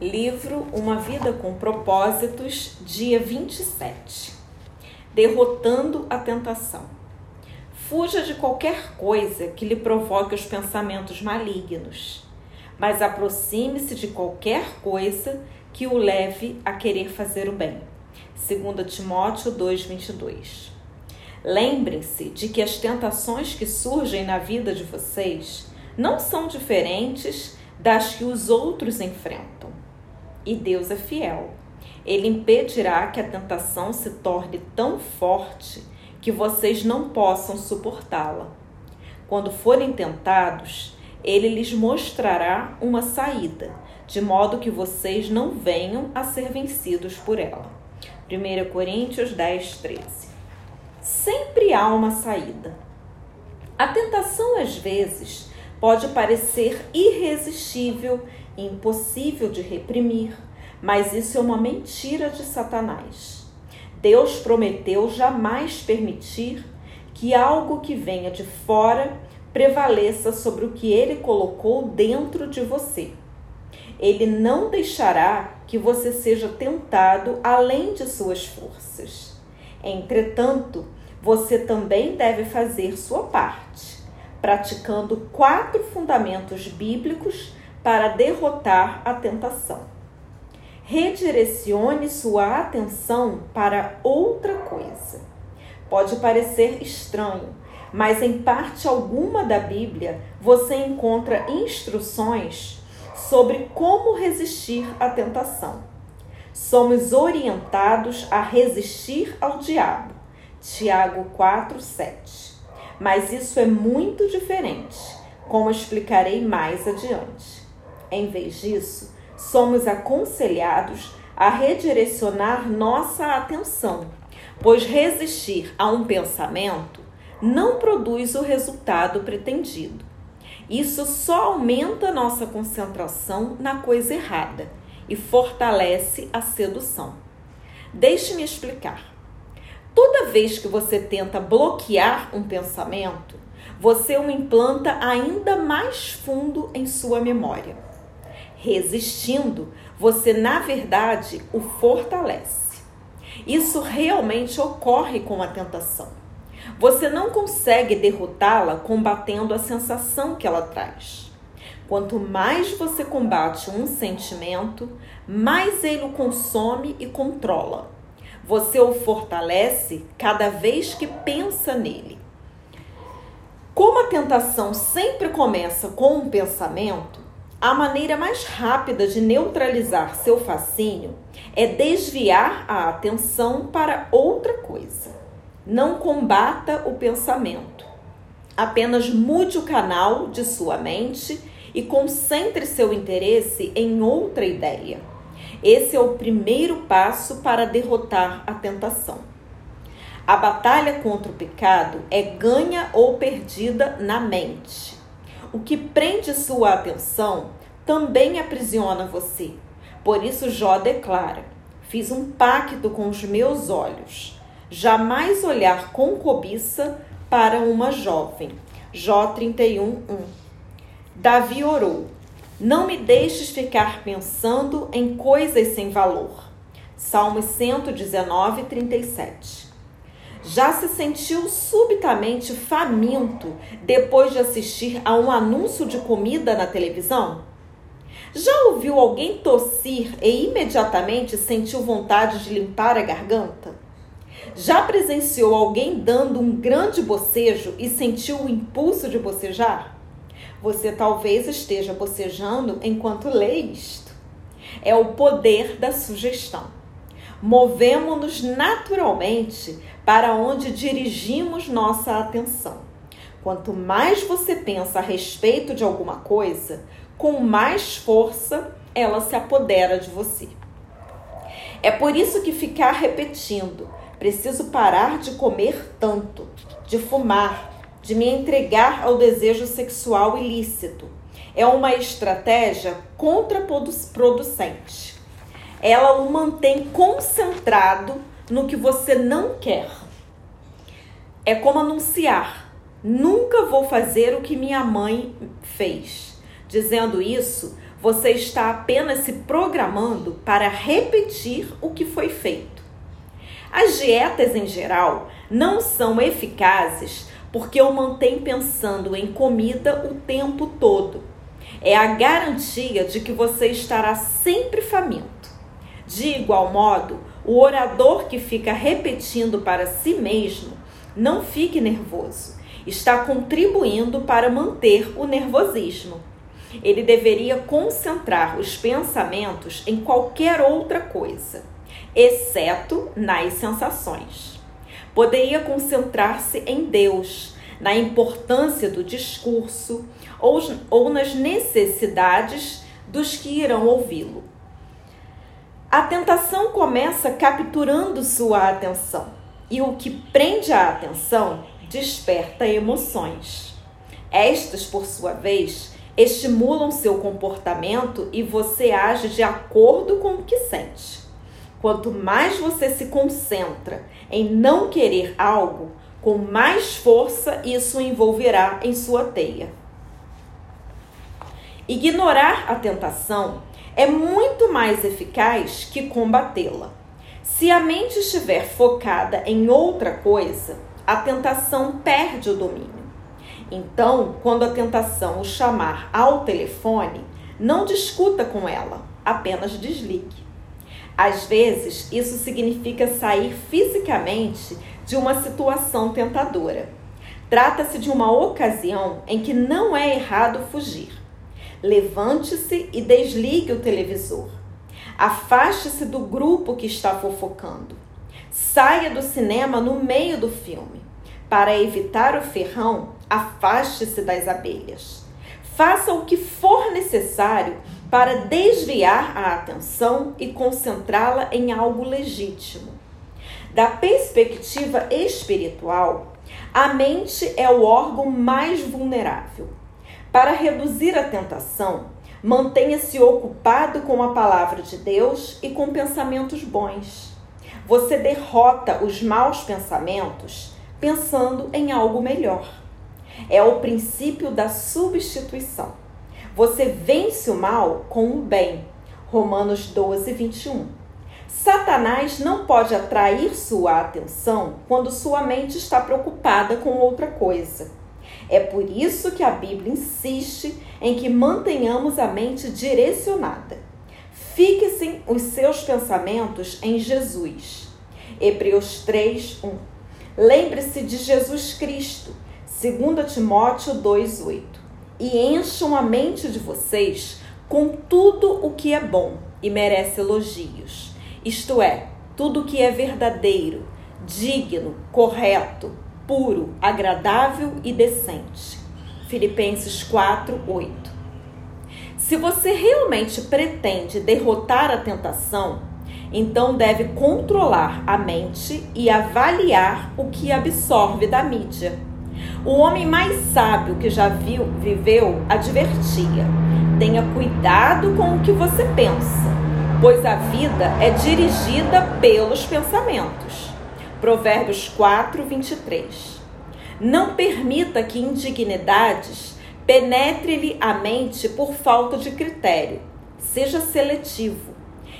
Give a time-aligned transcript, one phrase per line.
[0.00, 4.32] Livro Uma Vida com Propósitos, dia 27.
[5.14, 6.86] Derrotando a tentação.
[7.72, 12.24] Fuja de qualquer coisa que lhe provoque os pensamentos malignos,
[12.78, 15.40] mas aproxime-se de qualquer coisa
[15.72, 17.80] que o leve a querer fazer o bem.
[18.34, 20.72] 2 Timóteo 2:22.
[21.44, 25.66] Lembrem-se de que as tentações que surgem na vida de vocês
[25.96, 29.51] não são diferentes das que os outros enfrentam.
[30.44, 31.50] E Deus é fiel.
[32.04, 35.82] Ele impedirá que a tentação se torne tão forte
[36.20, 38.48] que vocês não possam suportá-la.
[39.28, 43.74] Quando forem tentados, ele lhes mostrará uma saída,
[44.06, 47.70] de modo que vocês não venham a ser vencidos por ela.
[48.30, 50.32] 1 Coríntios 10, 13
[51.02, 52.74] sempre há uma saída.
[53.76, 55.50] A tentação, às vezes,
[55.80, 58.22] pode parecer irresistível
[58.56, 60.36] impossível de reprimir,
[60.80, 63.46] mas isso é uma mentira de Satanás.
[64.00, 66.64] Deus prometeu jamais permitir
[67.14, 69.16] que algo que venha de fora
[69.52, 73.12] prevaleça sobre o que ele colocou dentro de você.
[73.98, 79.36] Ele não deixará que você seja tentado além de suas forças.
[79.84, 80.86] Entretanto,
[81.22, 83.98] você também deve fazer sua parte,
[84.40, 89.80] praticando quatro fundamentos bíblicos para derrotar a tentação.
[90.84, 95.20] Redirecione sua atenção para outra coisa.
[95.88, 97.54] Pode parecer estranho,
[97.92, 102.80] mas em parte alguma da Bíblia você encontra instruções
[103.14, 105.92] sobre como resistir à tentação
[106.52, 110.12] somos orientados a resistir ao diabo.
[110.60, 112.52] Tiago 4, 7.
[113.00, 114.98] Mas isso é muito diferente,
[115.48, 117.51] como explicarei mais adiante.
[118.12, 124.06] Em vez disso, somos aconselhados a redirecionar nossa atenção,
[124.60, 127.00] pois resistir a um pensamento
[127.40, 130.04] não produz o resultado pretendido.
[130.68, 134.70] Isso só aumenta nossa concentração na coisa errada
[135.08, 137.14] e fortalece a sedução.
[137.94, 139.10] Deixe-me explicar.
[139.94, 143.36] Toda vez que você tenta bloquear um pensamento,
[143.80, 147.91] você o implanta ainda mais fundo em sua memória.
[148.64, 152.80] Resistindo, você na verdade o fortalece.
[153.44, 156.10] Isso realmente ocorre com a tentação.
[156.78, 161.32] Você não consegue derrotá-la combatendo a sensação que ela traz.
[161.88, 164.88] Quanto mais você combate um sentimento,
[165.26, 167.90] mais ele o consome e controla.
[168.44, 172.16] Você o fortalece cada vez que pensa nele.
[173.74, 177.21] Como a tentação sempre começa com um pensamento,
[177.62, 181.14] a maneira mais rápida de neutralizar seu fascínio
[181.54, 185.12] é desviar a atenção para outra coisa.
[185.64, 187.86] Não combata o pensamento.
[188.56, 191.40] Apenas mude o canal de sua mente
[191.72, 194.98] e concentre seu interesse em outra ideia.
[195.62, 199.20] Esse é o primeiro passo para derrotar a tentação.
[200.26, 205.01] A batalha contra o pecado é ganha ou perdida na mente.
[205.52, 207.50] O que prende sua atenção
[207.84, 209.50] também aprisiona você.
[210.02, 211.44] Por isso, Jó declara:
[211.82, 214.40] Fiz um pacto com os meus olhos,
[214.70, 216.98] jamais olhar com cobiça
[217.28, 218.52] para uma jovem.
[218.94, 220.02] Jó 31, 1.
[221.16, 222.06] Davi orou:
[222.58, 226.50] Não me deixes ficar pensando em coisas sem valor.
[226.96, 229.71] Salmos 119, 37.
[230.44, 233.54] Já se sentiu subitamente faminto
[233.84, 237.42] depois de assistir a um anúncio de comida na televisão?
[238.34, 243.74] Já ouviu alguém tossir e imediatamente sentiu vontade de limpar a garganta?
[244.56, 249.96] Já presenciou alguém dando um grande bocejo e sentiu o impulso de bocejar?
[250.60, 254.12] Você talvez esteja bocejando enquanto lê isto.
[254.82, 256.81] É o poder da sugestão.
[257.42, 262.82] Movemos-nos naturalmente para onde dirigimos nossa atenção.
[263.42, 266.84] Quanto mais você pensa a respeito de alguma coisa,
[267.18, 270.48] com mais força ela se apodera de você.
[271.82, 273.88] É por isso que ficar repetindo,
[274.20, 276.46] preciso parar de comer tanto,
[276.86, 277.72] de fumar,
[278.02, 281.10] de me entregar ao desejo sexual ilícito.
[281.56, 285.21] É uma estratégia contraproducente.
[285.82, 289.90] Ela o mantém concentrado no que você não quer.
[291.44, 296.40] É como anunciar: nunca vou fazer o que minha mãe fez.
[296.68, 302.82] Dizendo isso, você está apenas se programando para repetir o que foi feito.
[303.72, 310.66] As dietas em geral não são eficazes porque o mantém pensando em comida o tempo
[310.78, 311.22] todo.
[311.80, 315.31] É a garantia de que você estará sempre faminto.
[316.14, 320.76] De igual modo, o orador que fica repetindo para si mesmo
[321.16, 322.60] não fique nervoso.
[322.86, 326.20] Está contribuindo para manter o nervosismo.
[326.82, 331.64] Ele deveria concentrar os pensamentos em qualquer outra coisa,
[332.14, 334.60] exceto nas sensações.
[335.14, 340.04] Poderia concentrar-se em Deus, na importância do discurso
[340.38, 340.60] ou,
[340.90, 344.51] ou nas necessidades dos que irão ouvi-lo.
[345.92, 349.26] A tentação começa capturando sua atenção,
[349.70, 353.74] e o que prende a atenção desperta emoções.
[354.30, 360.60] Estas, por sua vez, estimulam seu comportamento e você age de acordo com o que
[360.60, 361.20] sente.
[361.82, 365.90] Quanto mais você se concentra em não querer algo,
[366.22, 369.70] com mais força isso envolverá em sua teia.
[371.86, 373.60] Ignorar a tentação
[373.94, 376.90] é muito mais eficaz que combatê-la.
[377.42, 383.02] Se a mente estiver focada em outra coisa, a tentação perde o domínio.
[383.70, 387.24] Então, quando a tentação o chamar ao telefone,
[387.58, 390.42] não discuta com ela, apenas desligue.
[391.16, 396.88] Às vezes, isso significa sair fisicamente de uma situação tentadora.
[397.50, 401.21] Trata-se de uma ocasião em que não é errado fugir.
[401.82, 404.48] Levante-se e desligue o televisor.
[405.18, 407.96] Afaste-se do grupo que está fofocando.
[408.52, 411.02] Saia do cinema no meio do filme.
[411.48, 415.24] Para evitar o ferrão, afaste-se das abelhas.
[415.74, 417.76] Faça o que for necessário
[418.08, 422.92] para desviar a atenção e concentrá-la em algo legítimo.
[423.74, 426.34] Da perspectiva espiritual,
[426.72, 429.81] a mente é o órgão mais vulnerável.
[430.32, 432.06] Para reduzir a tentação,
[432.42, 437.34] mantenha-se ocupado com a palavra de Deus e com pensamentos bons.
[437.86, 442.66] Você derrota os maus pensamentos pensando em algo melhor.
[443.50, 445.92] É o princípio da substituição.
[446.56, 448.86] Você vence o mal com o bem.
[449.26, 450.86] Romanos 12, 21.
[451.46, 458.01] Satanás não pode atrair sua atenção quando sua mente está preocupada com outra coisa.
[458.48, 463.78] É por isso que a Bíblia insiste em que mantenhamos a mente direcionada.
[464.54, 467.88] Fixe os seus pensamentos em Jesus.
[468.40, 469.70] Hebreus 3, 1.
[470.36, 472.34] Lembre-se de Jesus Cristo,
[472.82, 474.62] 2 Timóteo 2,8.
[475.20, 477.38] E encham a mente de vocês
[477.68, 481.12] com tudo o que é bom e merece elogios.
[481.44, 483.86] Isto é, tudo o que é verdadeiro,
[484.26, 485.92] digno, correto,
[486.32, 488.78] puro, agradável e decente.
[489.28, 490.90] Filipenses 4, 8.
[492.16, 495.80] Se você realmente pretende derrotar a tentação,
[496.32, 501.98] então deve controlar a mente e avaliar o que absorve da mídia.
[502.64, 506.46] O homem mais sábio que já viu, viveu advertia:
[506.98, 509.50] tenha cuidado com o que você pensa,
[510.00, 513.61] pois a vida é dirigida pelos pensamentos.
[514.22, 516.40] Provérbios 4, 23.
[517.00, 523.00] Não permita que indignidades penetre-lhe a mente por falta de critério.
[523.36, 524.76] Seja seletivo.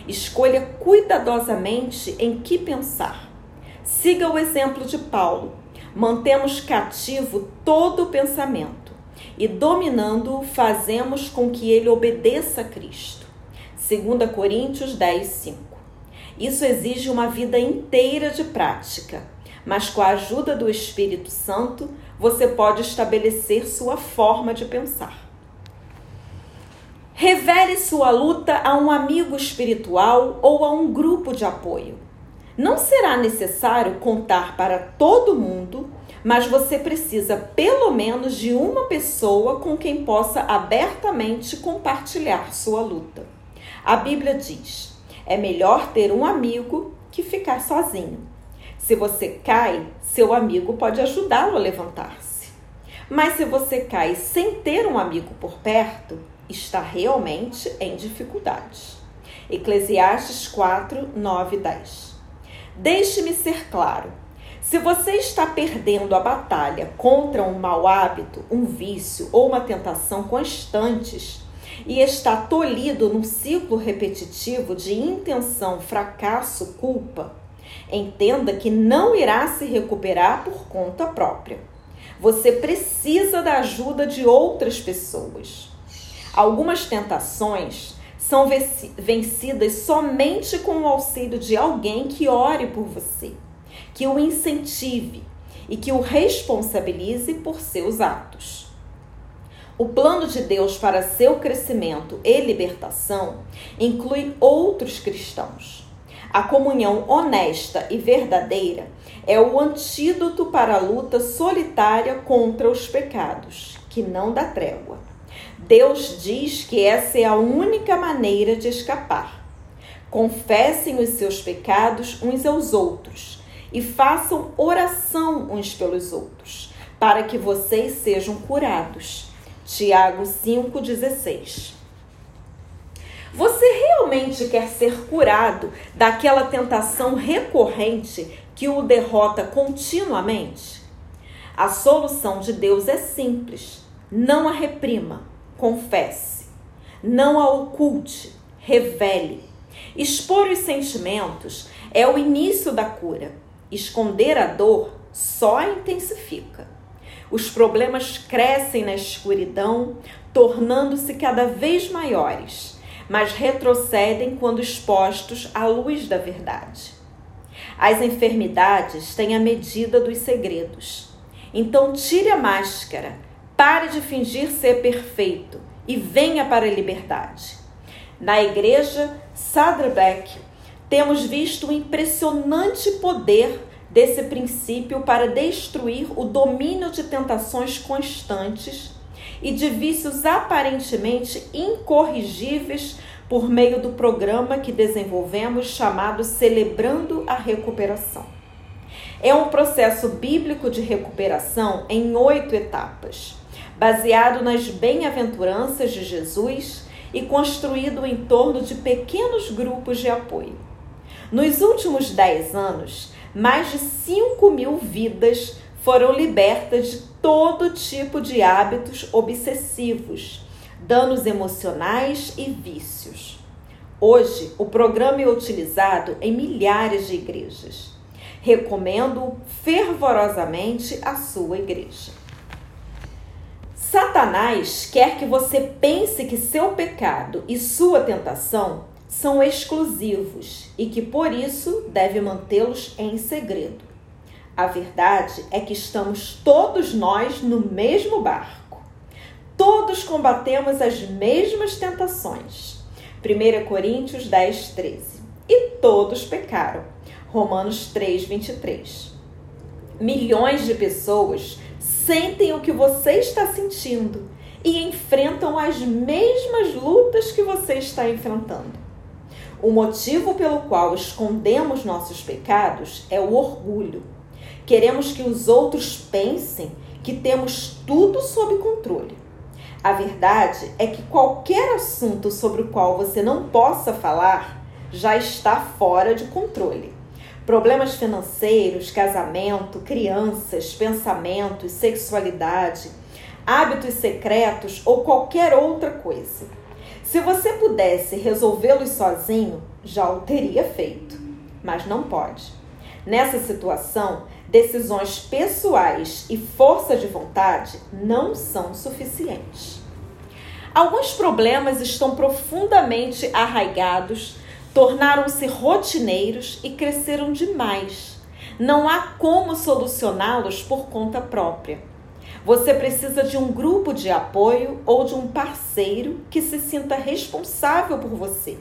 [0.06, 3.28] Escolha cuidadosamente em que pensar.
[3.82, 5.56] Siga o exemplo de Paulo.
[5.96, 8.92] Mantemos cativo todo o pensamento
[9.36, 13.26] e, dominando-o, fazemos com que ele obedeça a Cristo.
[13.76, 15.71] 2 Coríntios 10, 5.
[16.42, 19.22] Isso exige uma vida inteira de prática,
[19.64, 25.16] mas com a ajuda do Espírito Santo, você pode estabelecer sua forma de pensar.
[27.14, 31.96] Revele sua luta a um amigo espiritual ou a um grupo de apoio.
[32.58, 35.90] Não será necessário contar para todo mundo,
[36.24, 43.24] mas você precisa pelo menos de uma pessoa com quem possa abertamente compartilhar sua luta.
[43.84, 44.91] A Bíblia diz:
[45.26, 48.26] é melhor ter um amigo que ficar sozinho.
[48.78, 52.50] Se você cai, seu amigo pode ajudá-lo a levantar-se.
[53.08, 58.96] Mas se você cai sem ter um amigo por perto, está realmente em dificuldades.
[59.50, 62.14] Eclesiastes 4, 9 e 10.
[62.76, 64.10] Deixe-me ser claro.
[64.60, 70.22] Se você está perdendo a batalha contra um mau hábito, um vício ou uma tentação
[70.22, 71.42] constantes,
[71.86, 77.34] e está tolhido num ciclo repetitivo de intenção, fracasso, culpa,
[77.90, 81.58] entenda que não irá se recuperar por conta própria.
[82.20, 85.70] Você precisa da ajuda de outras pessoas.
[86.32, 88.48] Algumas tentações são
[88.96, 93.32] vencidas somente com o auxílio de alguém que ore por você,
[93.92, 95.22] que o incentive
[95.68, 98.61] e que o responsabilize por seus atos.
[99.78, 103.38] O plano de Deus para seu crescimento e libertação
[103.80, 105.86] inclui outros cristãos.
[106.30, 108.86] A comunhão honesta e verdadeira
[109.26, 114.98] é o antídoto para a luta solitária contra os pecados, que não dá trégua.
[115.58, 119.42] Deus diz que essa é a única maneira de escapar.
[120.10, 123.40] Confessem os seus pecados uns aos outros
[123.72, 129.31] e façam oração uns pelos outros, para que vocês sejam curados.
[129.74, 131.72] Tiago 5,16.
[133.32, 140.82] Você realmente quer ser curado daquela tentação recorrente que o derrota continuamente?
[141.56, 145.22] A solução de Deus é simples: não a reprima,
[145.56, 146.48] confesse.
[147.02, 149.42] Não a oculte, revele.
[149.96, 153.32] Expor os sentimentos é o início da cura.
[153.70, 156.81] Esconder a dor só a intensifica.
[157.32, 159.96] Os problemas crescem na escuridão,
[160.34, 166.92] tornando-se cada vez maiores, mas retrocedem quando expostos à luz da verdade.
[167.78, 171.08] As enfermidades têm a medida dos segredos.
[171.54, 173.16] Então tire a máscara,
[173.56, 175.58] pare de fingir ser perfeito
[175.88, 177.56] e venha para a liberdade.
[178.20, 180.38] Na igreja Saddleback,
[180.90, 183.58] temos visto o impressionante poder
[183.92, 188.90] desse princípio para destruir o domínio de tentações constantes
[189.42, 192.96] e de vícios aparentemente incorrigíveis
[193.28, 198.24] por meio do programa que desenvolvemos chamado Celebrando a Recuperação.
[199.22, 203.34] É um processo bíblico de recuperação em oito etapas,
[203.76, 210.56] baseado nas bem-aventuranças de Jesus e construído em torno de pequenos grupos de apoio.
[211.30, 218.42] Nos últimos 10 anos, mais de 5 mil vidas foram libertas de todo tipo de
[218.42, 220.44] hábitos obsessivos,
[220.80, 223.38] danos emocionais e vícios.
[224.00, 227.92] Hoje, o programa é utilizado em milhares de igrejas.
[228.40, 232.12] Recomendo fervorosamente a sua igreja.
[233.74, 241.02] Satanás quer que você pense que seu pecado e sua tentação são exclusivos e que
[241.02, 243.84] por isso deve mantê-los em segredo.
[244.56, 248.82] A verdade é que estamos todos nós no mesmo barco.
[249.54, 252.78] Todos combatemos as mesmas tentações.
[253.22, 255.22] 1 Coríntios 10, 13.
[255.46, 256.82] E todos pecaram.
[257.28, 259.12] Romanos 3, 23.
[260.00, 264.30] Milhões de pessoas sentem o que você está sentindo
[264.64, 268.81] e enfrentam as mesmas lutas que você está enfrentando.
[269.62, 274.02] O motivo pelo qual escondemos nossos pecados é o orgulho.
[274.66, 279.16] Queremos que os outros pensem que temos tudo sob controle.
[279.80, 285.60] A verdade é que qualquer assunto sobre o qual você não possa falar já está
[285.60, 286.92] fora de controle.
[287.46, 292.90] Problemas financeiros, casamento, crianças, pensamentos, sexualidade,
[293.46, 296.61] hábitos secretos ou qualquer outra coisa.
[297.12, 301.20] Se você pudesse resolvê-los sozinho, já o teria feito,
[301.62, 302.42] mas não pode.
[303.04, 309.82] Nessa situação, decisões pessoais e força de vontade não são suficientes.
[310.74, 314.36] Alguns problemas estão profundamente arraigados,
[314.72, 318.22] tornaram-se rotineiros e cresceram demais.
[318.58, 321.91] Não há como solucioná-los por conta própria.
[322.44, 327.98] Você precisa de um grupo de apoio ou de um parceiro que se sinta responsável
[327.98, 328.58] por você,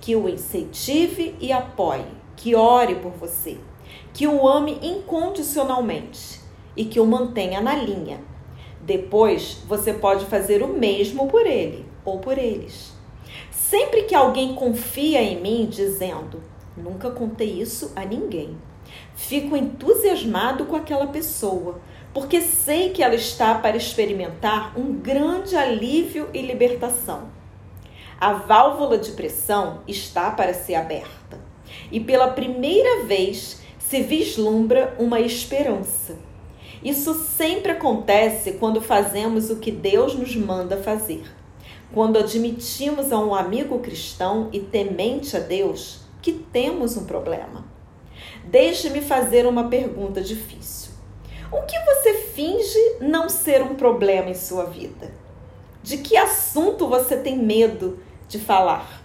[0.00, 2.04] que o incentive e apoie,
[2.36, 3.58] que ore por você,
[4.14, 6.40] que o ame incondicionalmente
[6.76, 8.20] e que o mantenha na linha.
[8.82, 12.92] Depois, você pode fazer o mesmo por ele ou por eles.
[13.50, 16.40] Sempre que alguém confia em mim dizendo:
[16.76, 18.56] Nunca contei isso a ninguém,
[19.16, 21.80] fico entusiasmado com aquela pessoa
[22.18, 27.28] porque sei que ela está para experimentar um grande alívio e libertação.
[28.20, 31.40] A válvula de pressão está para ser aberta
[31.92, 36.18] e pela primeira vez se vislumbra uma esperança.
[36.82, 41.22] Isso sempre acontece quando fazemos o que Deus nos manda fazer.
[41.94, 47.64] quando admitimos a um amigo cristão e temente a Deus que temos um problema.
[48.44, 50.87] Deixe-me fazer uma pergunta difícil.
[51.50, 55.10] O que você finge não ser um problema em sua vida?
[55.82, 59.02] De que assunto você tem medo de falar?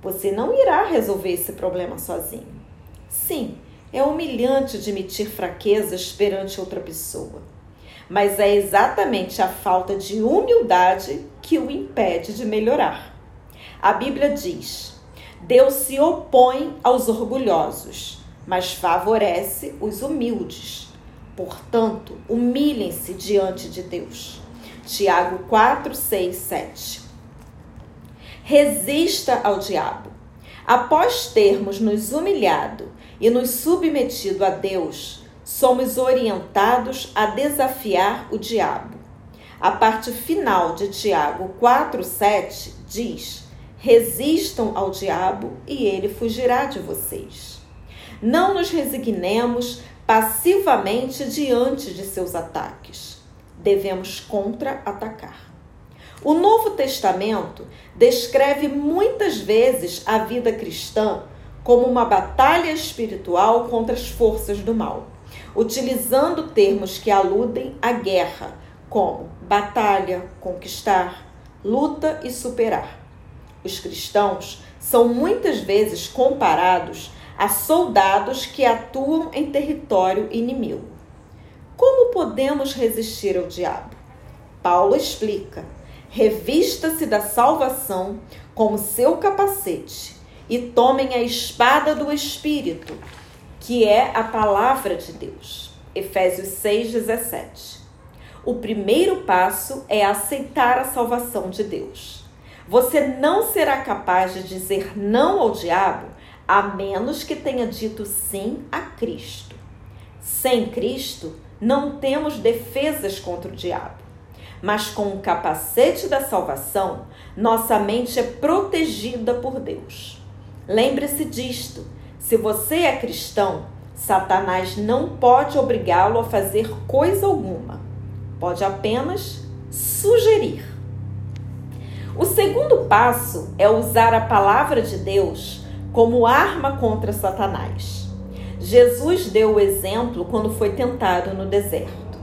[0.00, 2.62] Você não irá resolver esse problema sozinho.
[3.06, 3.58] Sim,
[3.92, 7.42] é humilhante admitir fraquezas perante outra pessoa,
[8.08, 13.14] mas é exatamente a falta de humildade que o impede de melhorar.
[13.82, 14.94] A Bíblia diz:
[15.42, 20.93] Deus se opõe aos orgulhosos, mas favorece os humildes.
[21.36, 24.40] Portanto, humilhem-se diante de Deus.
[24.86, 27.00] Tiago 4, 6, 7.
[28.42, 30.10] Resista ao diabo.
[30.66, 38.96] Após termos nos humilhado e nos submetido a Deus, somos orientados a desafiar o diabo.
[39.60, 43.44] A parte final de Tiago 4:7 diz:
[43.78, 47.63] Resistam ao diabo e ele fugirá de vocês.
[48.26, 53.18] Não nos resignemos passivamente diante de seus ataques.
[53.58, 55.52] Devemos contra-atacar.
[56.24, 61.24] O Novo Testamento descreve muitas vezes a vida cristã
[61.62, 65.06] como uma batalha espiritual contra as forças do mal,
[65.54, 68.56] utilizando termos que aludem à guerra,
[68.88, 71.26] como batalha, conquistar,
[71.62, 73.00] luta e superar.
[73.62, 80.88] Os cristãos são muitas vezes comparados a soldados que atuam em território inimigo.
[81.76, 83.90] Como podemos resistir ao diabo?
[84.62, 85.64] Paulo explica:
[86.08, 88.20] revista-se da salvação
[88.54, 90.16] como seu capacete
[90.48, 92.96] e tomem a espada do Espírito,
[93.60, 95.72] que é a palavra de Deus.
[95.94, 97.78] Efésios 6,17.
[98.44, 102.24] O primeiro passo é aceitar a salvação de Deus.
[102.68, 106.08] Você não será capaz de dizer não ao diabo
[106.46, 109.56] a menos que tenha dito sim a Cristo.
[110.20, 114.02] Sem Cristo, não temos defesas contra o diabo.
[114.62, 120.22] Mas com o capacete da salvação, nossa mente é protegida por Deus.
[120.66, 121.86] Lembre-se disto:
[122.18, 127.80] se você é cristão, Satanás não pode obrigá-lo a fazer coisa alguma,
[128.40, 130.64] pode apenas sugerir.
[132.16, 135.63] O segundo passo é usar a palavra de Deus
[135.94, 138.08] como arma contra Satanás.
[138.58, 142.18] Jesus deu o exemplo quando foi tentado no deserto.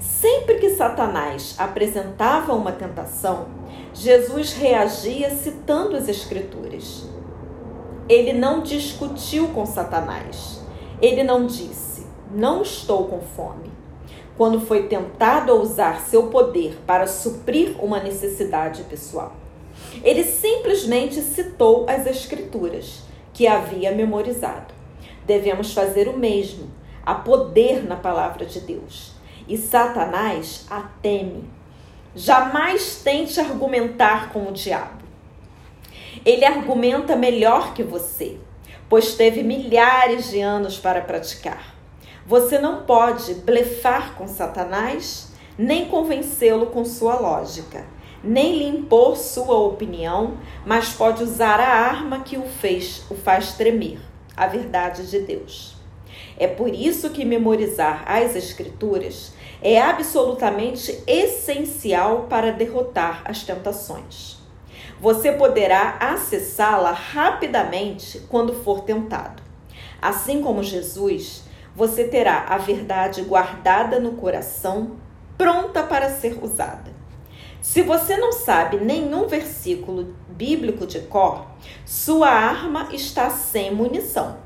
[0.00, 3.46] Sempre que Satanás apresentava uma tentação,
[3.94, 7.08] Jesus reagia citando as Escrituras.
[8.08, 10.60] Ele não discutiu com Satanás.
[11.00, 12.04] Ele não disse:
[12.34, 13.70] Não estou com fome.
[14.36, 19.32] Quando foi tentado a usar seu poder para suprir uma necessidade pessoal,
[20.02, 24.74] ele simplesmente citou as Escrituras que havia memorizado.
[25.26, 26.70] Devemos fazer o mesmo.
[27.04, 29.12] Há poder na palavra de Deus.
[29.48, 31.48] E Satanás a teme.
[32.14, 35.02] Jamais tente argumentar com o diabo.
[36.24, 38.38] Ele argumenta melhor que você,
[38.88, 41.74] pois teve milhares de anos para praticar.
[42.26, 47.84] Você não pode blefar com Satanás, nem convencê-lo com sua lógica,
[48.22, 53.54] nem lhe impor sua opinião, mas pode usar a arma que o fez, o faz
[53.54, 53.98] tremer,
[54.36, 55.76] a verdade de Deus.
[56.38, 64.38] É por isso que memorizar as escrituras é absolutamente essencial para derrotar as tentações.
[65.00, 69.42] Você poderá acessá-la rapidamente quando for tentado.
[70.00, 74.96] Assim como Jesus, você terá a verdade guardada no coração,
[75.36, 76.91] pronta para ser usada.
[77.62, 81.46] Se você não sabe nenhum versículo bíblico de cor,
[81.86, 84.38] sua arma está sem munição.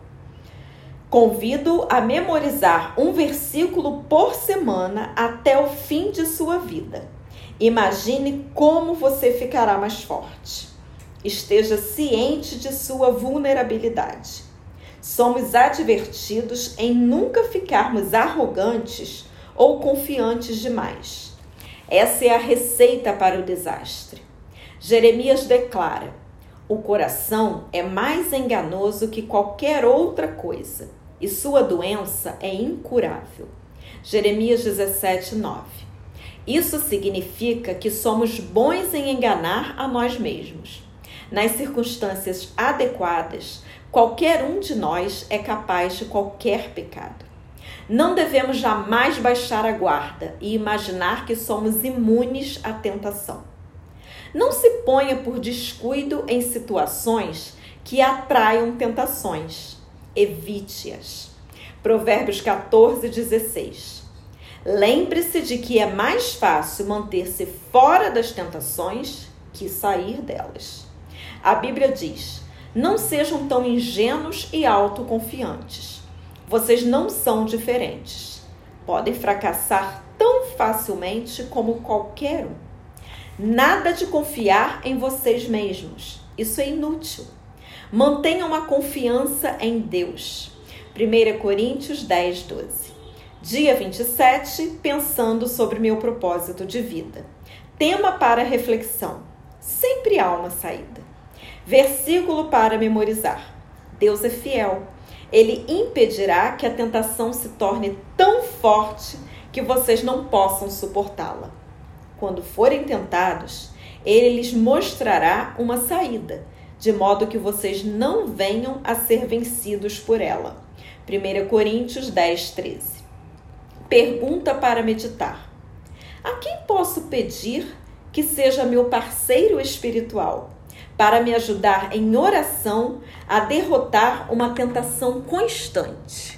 [1.09, 7.09] Convido a memorizar um versículo por semana até o fim de sua vida.
[7.59, 10.69] Imagine como você ficará mais forte.
[11.25, 14.45] Esteja ciente de sua vulnerabilidade.
[15.01, 19.25] Somos advertidos em nunca ficarmos arrogantes
[19.55, 21.36] ou confiantes demais.
[21.89, 24.21] Essa é a receita para o desastre.
[24.81, 26.13] Jeremias declara:
[26.69, 33.47] o coração é mais enganoso que qualquer outra coisa e sua doença é incurável.
[34.03, 35.63] Jeremias 17, 9.
[36.45, 40.83] Isso significa que somos bons em enganar a nós mesmos.
[41.31, 47.26] Nas circunstâncias adequadas, qualquer um de nós é capaz de qualquer pecado.
[47.89, 53.45] Não devemos jamais baixar a guarda e imaginar que somos imunes à tentação.
[54.35, 59.77] Não se ponha por descuido em situações que atraiam tentações.
[60.17, 61.31] Evite-as.
[61.81, 64.03] Provérbios 14, 16.
[64.65, 70.85] Lembre-se de que é mais fácil manter-se fora das tentações que sair delas.
[71.41, 72.41] A Bíblia diz:
[72.75, 75.96] não sejam tão ingênuos e autoconfiantes.
[76.49, 78.43] Vocês não são diferentes.
[78.87, 82.55] Podem fracassar tão facilmente como qualquer um.
[83.39, 86.21] Nada de confiar em vocês mesmos.
[86.39, 87.25] Isso é inútil.
[87.93, 90.53] Mantenha uma confiança em Deus.
[90.95, 92.93] 1 Coríntios 10, 12.
[93.43, 97.27] Dia 27, pensando sobre meu propósito de vida.
[97.79, 99.21] Tema para reflexão:
[99.61, 101.03] sempre há uma saída.
[101.67, 103.55] Versículo para memorizar:
[103.99, 104.87] Deus é fiel.
[105.33, 109.19] Ele impedirá que a tentação se torne tão forte
[109.53, 111.51] que vocês não possam suportá-la.
[112.19, 113.71] Quando forem tentados,
[114.05, 116.47] ele lhes mostrará uma saída,
[116.79, 120.65] de modo que vocês não venham a ser vencidos por ela.
[121.09, 123.05] 1 Coríntios 10, 13.
[123.89, 125.51] Pergunta para meditar:
[126.23, 127.77] A quem posso pedir
[128.13, 130.56] que seja meu parceiro espiritual
[130.97, 136.36] para me ajudar em oração a derrotar uma tentação constante?